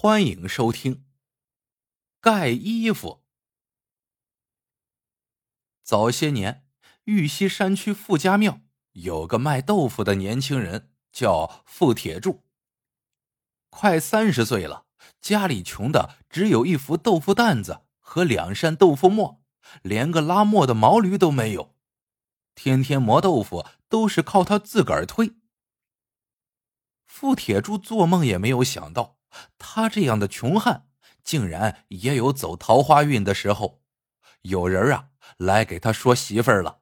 [0.00, 1.04] 欢迎收听。
[2.20, 3.24] 盖衣服。
[5.82, 6.64] 早些年，
[7.02, 8.60] 玉溪山区傅家庙
[8.92, 12.44] 有个卖豆腐的年轻人，叫傅铁柱。
[13.70, 14.86] 快三十岁了，
[15.20, 19.42] 家里穷的只有一副豆腐担子和两扇豆腐磨，
[19.82, 21.74] 连个拉磨的毛驴都没有。
[22.54, 25.34] 天天磨豆腐都是靠他自个儿推。
[27.04, 29.17] 傅铁柱做梦也没有想到。
[29.58, 30.88] 他这样的穷汉，
[31.22, 33.82] 竟然也有走桃花运的时候。
[34.42, 36.80] 有人啊来给他说媳妇儿了，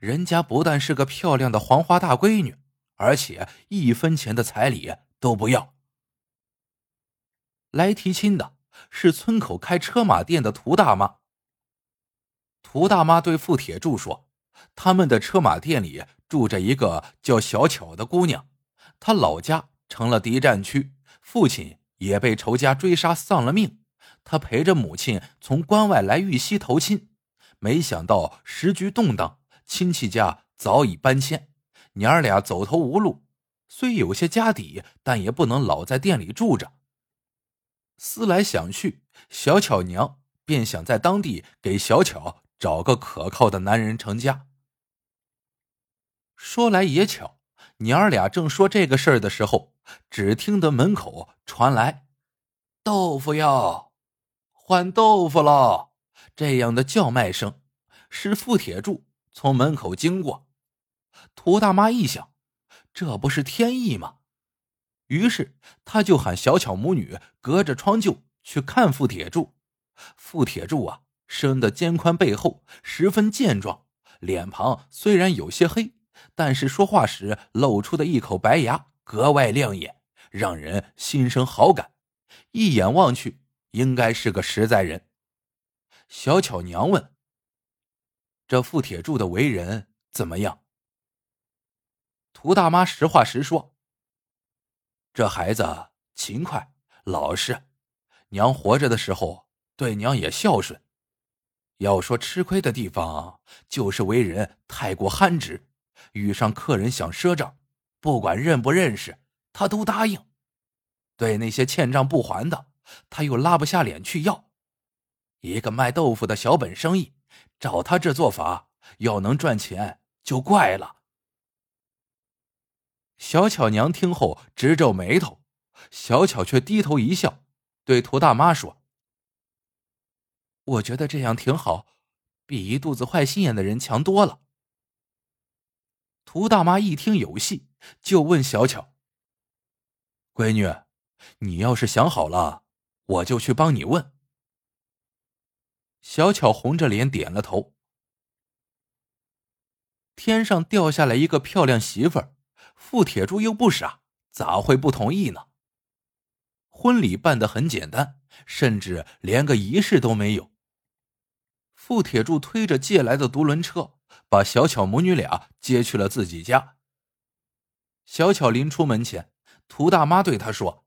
[0.00, 2.56] 人家不但是个漂亮的黄花大闺女，
[2.96, 5.74] 而且一分钱的彩礼都不要。
[7.70, 8.56] 来提亲的
[8.90, 11.16] 是村口开车马店的涂大妈。
[12.62, 14.28] 涂大妈对付铁柱说
[14.74, 18.48] ：“他们的车马店里住着一个叫小巧的姑娘，
[18.98, 23.78] 她老家成了敌占区。”父亲也被仇家追杀，丧了命。
[24.24, 27.08] 他陪着母亲从关外来玉溪投亲，
[27.58, 31.48] 没想到时局动荡，亲戚家早已搬迁，
[31.94, 33.24] 娘儿俩走投无路。
[33.68, 36.72] 虽有些家底，但也不能老在店里住着。
[37.98, 44.46] 思来想去，小巧娘便想在当地给小巧找个可靠的男人成家。
[46.36, 47.38] 说来也巧。
[47.78, 49.72] 娘儿俩正说这个事儿的时候，
[50.10, 52.06] 只听得门口传来
[52.84, 53.92] “豆腐哟，
[54.52, 55.90] 换豆腐喽”
[56.36, 57.60] 这样的叫卖声。
[58.08, 60.48] 是傅铁柱从门口经过。
[61.36, 62.32] 涂大妈一想，
[62.92, 64.16] 这不是天意吗？
[65.06, 69.54] 于是他就喊小巧母女隔着窗就去看傅铁柱。
[70.16, 73.86] 傅铁柱啊，生的肩宽背厚，十分健壮，
[74.18, 75.94] 脸庞虽然有些黑。
[76.34, 81.94] 但是说话时露出的一口白牙格外亮眼，让人心生好感。
[82.52, 83.40] 一眼望去，
[83.72, 85.08] 应该是个实在人。
[86.06, 87.12] 小巧娘问
[88.46, 90.62] ：“这傅铁柱的为人怎么样？”
[92.32, 93.74] 涂大妈实话实说
[95.12, 96.72] ：“这孩子勤快
[97.02, 97.64] 老实，
[98.28, 100.80] 娘活着的时候对娘也孝顺。
[101.78, 105.66] 要说吃亏的地方，就是为人太过憨直。”
[106.14, 107.58] 遇上客人想赊账，
[108.00, 109.18] 不管认不认识，
[109.52, 110.26] 他都答应。
[111.16, 112.66] 对那些欠账不还的，
[113.10, 114.50] 他又拉不下脸去要。
[115.40, 117.14] 一个卖豆腐的小本生意，
[117.58, 120.96] 照他这做法，要能赚钱就怪了。
[123.18, 125.42] 小巧娘听后直皱眉头，
[125.90, 127.44] 小巧却低头一笑，
[127.84, 128.82] 对涂大妈说
[130.64, 131.86] ：“我觉得这样挺好，
[132.46, 134.40] 比一肚子坏心眼的人强多了。”
[136.32, 137.66] 涂大妈一听有戏，
[138.00, 138.94] 就问小巧
[140.32, 140.72] ：“闺女，
[141.40, 142.62] 你要是想好了，
[143.04, 144.12] 我就去帮你问。”
[146.00, 147.74] 小巧红着脸点了头。
[150.14, 152.36] 天上掉下来一个漂亮媳妇儿，
[152.76, 155.48] 傅铁柱又不傻，咋会不同意呢？
[156.68, 160.52] 婚礼办得很简单，甚至连个仪式都没有。
[161.74, 163.96] 傅铁柱推着借来的独轮车。
[164.30, 166.76] 把小巧母女俩接去了自己家。
[168.06, 169.32] 小巧临出门前，
[169.66, 170.86] 涂大妈对她说：“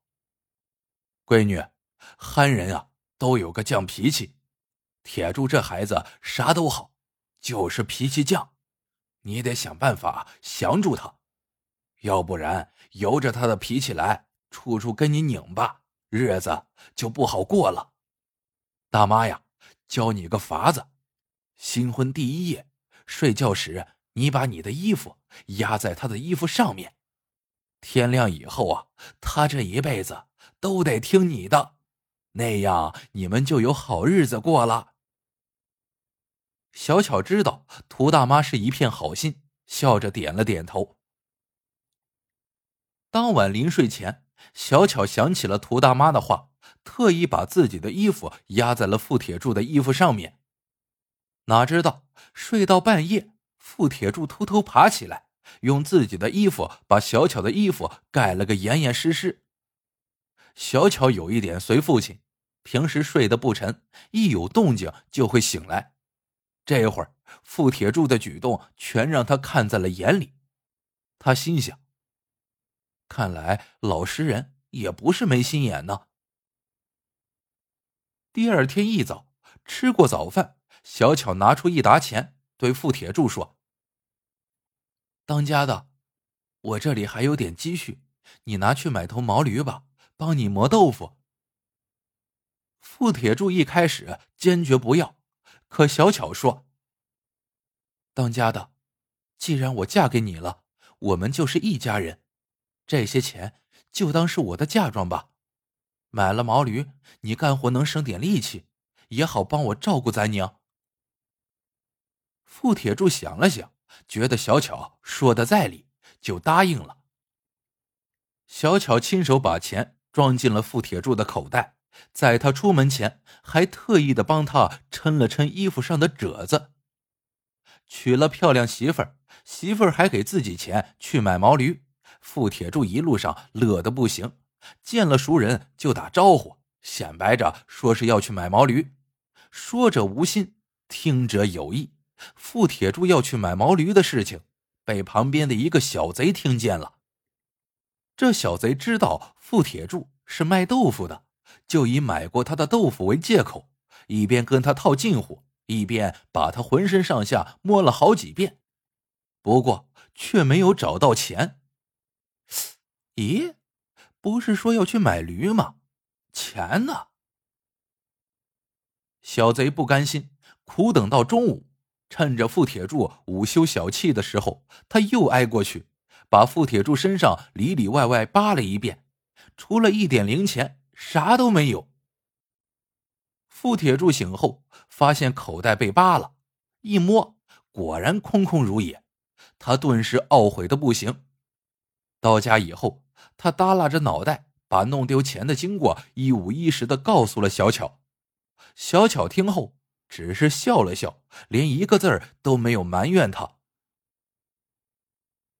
[1.26, 1.62] 闺女，
[2.16, 2.88] 憨人啊，
[3.18, 4.34] 都有个犟脾气。
[5.02, 6.94] 铁柱这孩子啥都好，
[7.38, 8.48] 就是脾气犟，
[9.20, 11.18] 你得想办法降住他，
[12.00, 16.64] 要不然由着他的脾气来，处处跟你拧巴，日子
[16.96, 17.92] 就不好过了。
[18.88, 19.42] 大妈呀，
[19.86, 20.86] 教你个法子，
[21.56, 22.66] 新婚第一夜。”
[23.06, 26.94] 睡觉时，你把你的衣服压在他的衣服上面。
[27.80, 28.86] 天亮以后啊，
[29.20, 30.24] 他这一辈子
[30.58, 31.74] 都得听你的，
[32.32, 34.94] 那样你们就有好日子过了。
[36.72, 40.96] 小巧知道涂大妈是一片好心，笑着点了点头。
[43.10, 46.50] 当晚临睡前，小巧想起了涂大妈的话，
[46.82, 50.40] 特意把自己的衣服压在了傅铁柱的衣服上面。
[51.46, 55.26] 哪知道睡到半夜，傅铁柱偷偷爬起来，
[55.60, 59.44] 用自己的衣服把小巧的衣服盖了个严严实实。
[60.54, 62.20] 小巧有一点随父亲，
[62.62, 63.82] 平时睡得不沉，
[64.12, 65.94] 一有动静就会醒来。
[66.64, 70.34] 这会儿傅铁柱的举动全让他看在了眼里，
[71.18, 71.78] 他心想：
[73.08, 76.06] 看来老实人也不是没心眼呢。
[78.32, 79.28] 第二天一早，
[79.66, 80.56] 吃过早饭。
[80.84, 83.56] 小巧拿出一沓钱，对傅铁柱说
[85.24, 85.88] ：“当家的，
[86.60, 88.02] 我这里还有点积蓄，
[88.44, 89.84] 你拿去买头毛驴吧，
[90.16, 91.16] 帮你磨豆腐，
[92.80, 95.16] 傅铁柱一开始坚决不要，
[95.68, 96.66] 可小巧说
[98.12, 98.72] ：“当家的，
[99.38, 100.64] 既然我嫁给你了，
[100.98, 102.22] 我们就是一家人，
[102.86, 103.60] 这些钱
[103.90, 105.30] 就当是我的嫁妆吧。
[106.10, 106.90] 买了毛驴，
[107.22, 108.66] 你干活能省点力气，
[109.08, 110.60] 也好帮我照顾咱娘。”
[112.56, 113.72] 傅铁柱想了想，
[114.06, 115.88] 觉得小巧说的在理，
[116.20, 116.98] 就答应了。
[118.46, 121.74] 小巧亲手把钱装进了傅铁柱的口袋。
[122.12, 126.70] 在他出门前，还特意的帮他抻了抻衣服上的褶子。
[127.88, 131.84] 娶了漂亮媳妇儿，媳妇儿还给自己钱去买毛驴。
[132.20, 134.38] 傅铁柱一路上乐得不行，
[134.80, 138.94] 见了熟人就打招呼，显摆着说是要去买毛驴。
[139.50, 140.54] 说者无心，
[140.86, 141.93] 听者有意。
[142.34, 144.40] 傅铁柱要去买毛驴的事情，
[144.84, 146.98] 被旁边的一个小贼听见了。
[148.16, 151.24] 这小贼知道傅铁柱是卖豆腐的。
[151.68, 153.70] 就以买过他的豆腐为借口，
[154.08, 158.60] 一边跟他套近乎，一边把他浑身上下摸了好几遍，
[159.40, 161.60] 不过却没有找到钱。
[163.16, 163.54] 咦，
[164.20, 165.76] 不是说要去买驴吗？
[166.32, 167.08] 钱呢？
[169.22, 170.30] 小贼不甘心，
[170.64, 171.66] 苦等到中午，
[172.08, 175.86] 趁着傅铁柱午休小憩的时候，他又挨过去，
[176.28, 179.04] 把傅铁柱身上里里外外扒了一遍，
[179.56, 180.80] 除了一点零钱。
[180.96, 181.90] 啥都没有。
[183.48, 186.34] 傅铁柱醒后发现口袋被扒了，
[186.82, 187.36] 一摸
[187.72, 189.02] 果然空空如也，
[189.58, 191.24] 他顿时懊悔的不行。
[192.20, 193.02] 到家以后，
[193.36, 197.98] 他耷拉着脑袋，把弄丢钱的经过一五一十的告诉了小巧。
[198.76, 199.74] 小巧听后
[200.08, 203.56] 只是笑了笑，连一个字儿都没有埋怨他。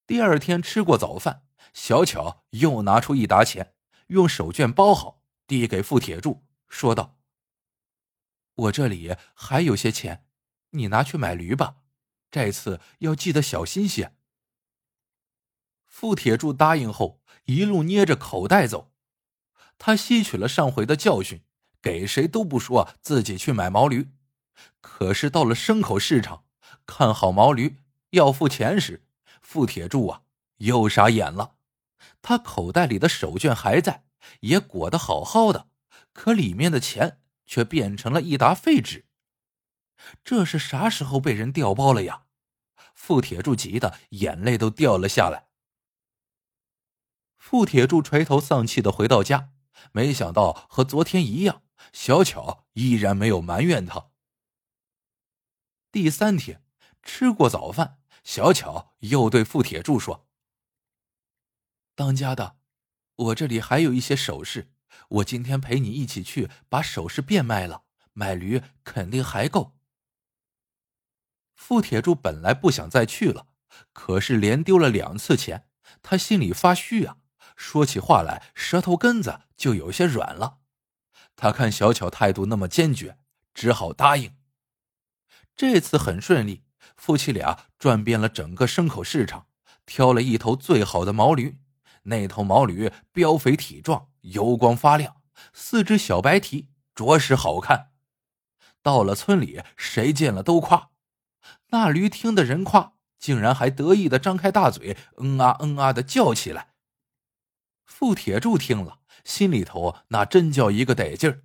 [0.07, 3.75] 第二天吃过早饭，小巧又拿出一沓钱，
[4.09, 5.23] 用手绢包好。
[5.47, 7.19] 递给傅铁柱，说道
[8.57, 10.27] ：“我这里还有些钱，
[10.71, 11.77] 你拿去买驴吧。
[12.31, 14.17] 这次要记得小心些。”
[15.85, 18.95] 傅铁柱答应后，一路捏着口袋走。
[19.77, 21.43] 他吸取了上回的教训，
[21.83, 24.11] 给谁都不说自己去买毛驴。
[24.81, 26.45] 可是到了牲口市场，
[26.87, 27.79] 看好毛驴
[28.11, 29.07] 要付钱时，
[29.43, 30.23] 傅铁柱啊
[30.59, 31.57] 又傻眼了。
[32.23, 34.05] 他口袋里的手绢还在。
[34.41, 35.69] 也裹得好好的，
[36.15, 39.05] 可里面的钱却变成了一沓废纸。
[40.25, 42.23] 这是啥时候被人调包了呀？
[42.95, 45.49] 傅铁柱急得眼泪都掉了下来。
[47.37, 49.51] 傅铁柱垂头丧气的回到家，
[49.93, 51.61] 没想到和昨天一样，
[51.93, 54.07] 小巧依然没有埋怨他。
[55.95, 56.61] 第三天
[57.05, 60.27] 吃过早饭，小巧又对傅铁柱说
[61.95, 62.57] ：“当家的。”
[63.15, 64.73] 我这里还有一些首饰，
[65.09, 69.77] 我今天陪你一起去把首饰变卖了，买驴肯定还够。
[71.55, 73.47] 傅铁柱本来不想再去了，
[73.93, 75.69] 可是连丢了两次钱，
[76.03, 77.19] 他心里发虚啊，
[77.55, 80.59] 说起话来舌头根子就有些软了。
[81.37, 83.17] 他看小巧态度那么坚决，
[83.55, 84.37] 只好答应。
[85.57, 86.65] 这次很顺利，
[86.97, 89.47] 夫妻俩转遍了整个牲口市场，
[89.87, 91.61] 挑了一头最好的毛驴。
[92.05, 97.93] 那头毛驴膘肥体壮，油光发亮，四只小白蹄着实好看。
[98.83, 100.91] 到了村里，谁见了都夸。
[101.69, 106.75] 那驴听的人夸，竟然还得意的张开大嘴，嗯啊嗯啊的叫起来。
[107.87, 111.45] 傅铁柱听了，心里头那真叫一个得劲儿。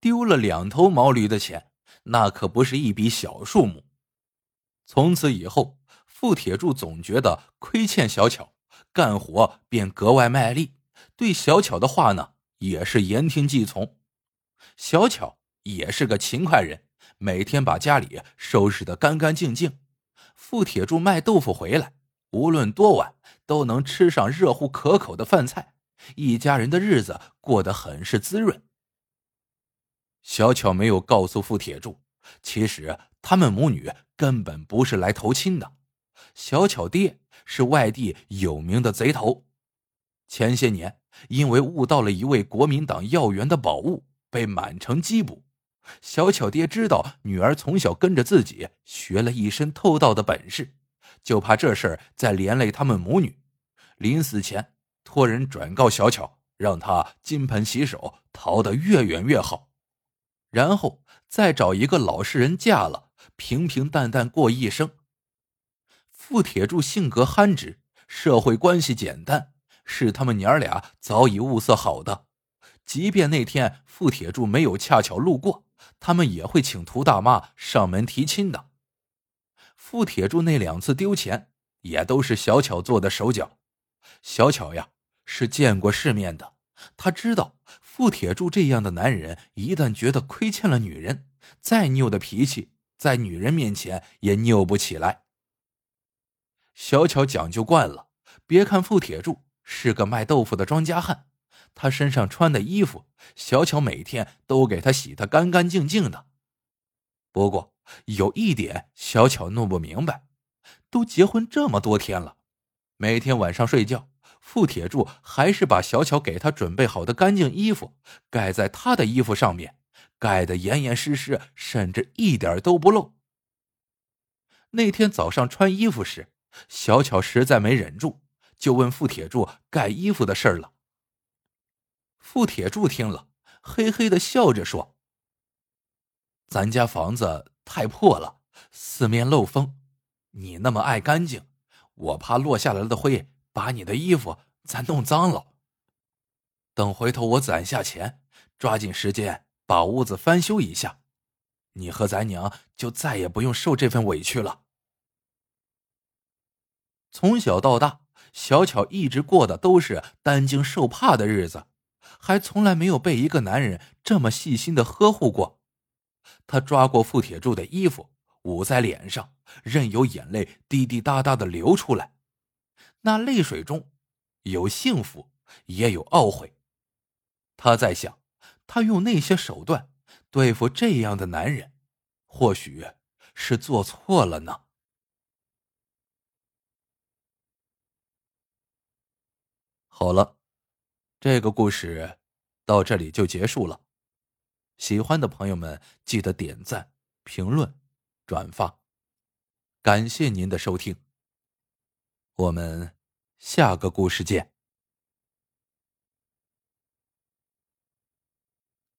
[0.00, 1.70] 丢了两头毛驴的钱，
[2.04, 3.84] 那可不是一笔小数目。
[4.86, 5.78] 从此以后。
[6.22, 8.52] 傅铁柱总觉得亏欠小巧，
[8.92, 10.74] 干活便格外卖力，
[11.16, 13.96] 对小巧的话呢也是言听计从。
[14.76, 16.84] 小巧也是个勤快人，
[17.18, 19.80] 每天把家里收拾得干干净净。
[20.36, 21.94] 傅铁柱卖豆腐回来，
[22.30, 25.74] 无论多晚都能吃上热乎可口的饭菜，
[26.14, 28.62] 一家人的日子过得很是滋润。
[30.22, 32.00] 小巧没有告诉傅铁柱，
[32.42, 35.72] 其实他们母女根本不是来投亲的。
[36.34, 39.44] 小巧爹是外地有名的贼头，
[40.28, 40.98] 前些年
[41.28, 45.44] 因为误盗了一位国民党要员的宝物，被满城缉捕。
[46.00, 50.74] 小巧爹知道女儿从小跟着自己学了一身偷盗的本事，
[51.24, 53.36] 就怕这事儿再连累他们母女，
[53.96, 59.71] 临死前托人转告小巧，让她金盆洗手，逃得越远越好，
[60.52, 64.90] 然后再找一个老实人嫁了，平平淡淡过一生。
[66.10, 69.54] 傅铁柱性格憨直，社会关系简单，
[69.84, 72.26] 是他们娘俩早已物色好的。
[72.84, 75.64] 即便那天傅铁柱没有恰巧路过，
[75.98, 78.68] 他们也会请涂大妈上门提亲的。
[79.74, 83.58] 傅铁柱那两次丢钱，也都是小巧做的手脚。
[84.20, 84.90] 小巧呀，
[85.24, 86.54] 是见过世面的，
[86.98, 87.56] 他知道
[88.02, 91.28] 傅铁柱这样的男人，一旦觉得亏欠了女人，
[91.60, 95.22] 再拗的脾气，在女人面前也拗不起来。
[96.74, 98.08] 小巧讲究惯了，
[98.44, 101.26] 别看傅铁柱是个卖豆腐的庄稼汉。
[101.76, 103.06] 他身上穿的衣服，
[103.36, 106.26] 小巧每天都给他洗得干干净净的。
[107.30, 107.72] 不过
[108.06, 110.24] 有一点，小巧弄不明白：
[110.90, 112.36] 都结婚这么多天了，
[112.96, 114.08] 每天晚上睡觉，
[114.42, 117.96] 傅铁柱还是把小巧给他准备好的干净衣服
[118.28, 119.78] 盖在他的衣服上面，
[120.18, 123.14] 盖得严严实实，甚至一点都不漏。
[124.72, 126.32] 那天早上穿衣服时，
[126.68, 128.20] 小巧实在没忍住，
[128.58, 130.72] 就问傅铁柱盖衣服的事了。
[132.18, 133.28] 傅铁柱听了，
[133.62, 134.96] 嘿嘿的笑着说
[136.48, 139.78] ：“咱家房子太破了，四面漏风，
[140.32, 141.46] 你那么爱干净，
[141.94, 145.52] 我怕落下来的灰把你的衣服咱弄脏了。
[146.74, 148.22] 等回头我攒下钱，
[148.58, 151.00] 抓紧时间把屋子翻修一下，
[151.74, 154.62] 你和咱娘就再也不用受这份委屈了。”
[157.12, 158.00] 从小到大，
[158.32, 161.66] 小巧一直过的都是担惊受怕的日子。
[162.18, 165.60] 还从来没有被一个男人这么细心的呵护过。
[166.46, 168.10] 他抓过傅铁柱的衣服，
[168.42, 172.14] 捂在脸上，任由眼泪滴滴答答的流出来。
[173.02, 173.90] 那泪水中
[174.42, 175.30] 有幸福，
[175.66, 176.56] 也有懊悔。
[177.56, 178.20] 他在想，
[178.66, 179.92] 他用那些手段
[180.30, 181.72] 对付这样的男人，
[182.26, 182.84] 或许
[183.34, 184.64] 是做错了呢。
[189.86, 190.38] 好了。
[191.20, 192.18] 这个故事
[192.64, 193.80] 到这里就结束了。
[194.76, 196.90] 喜欢的朋友们记得点赞、
[197.22, 197.78] 评论、
[198.26, 198.80] 转发，
[199.82, 200.96] 感谢您的收听。
[202.36, 202.92] 我们
[203.38, 204.51] 下个故事见。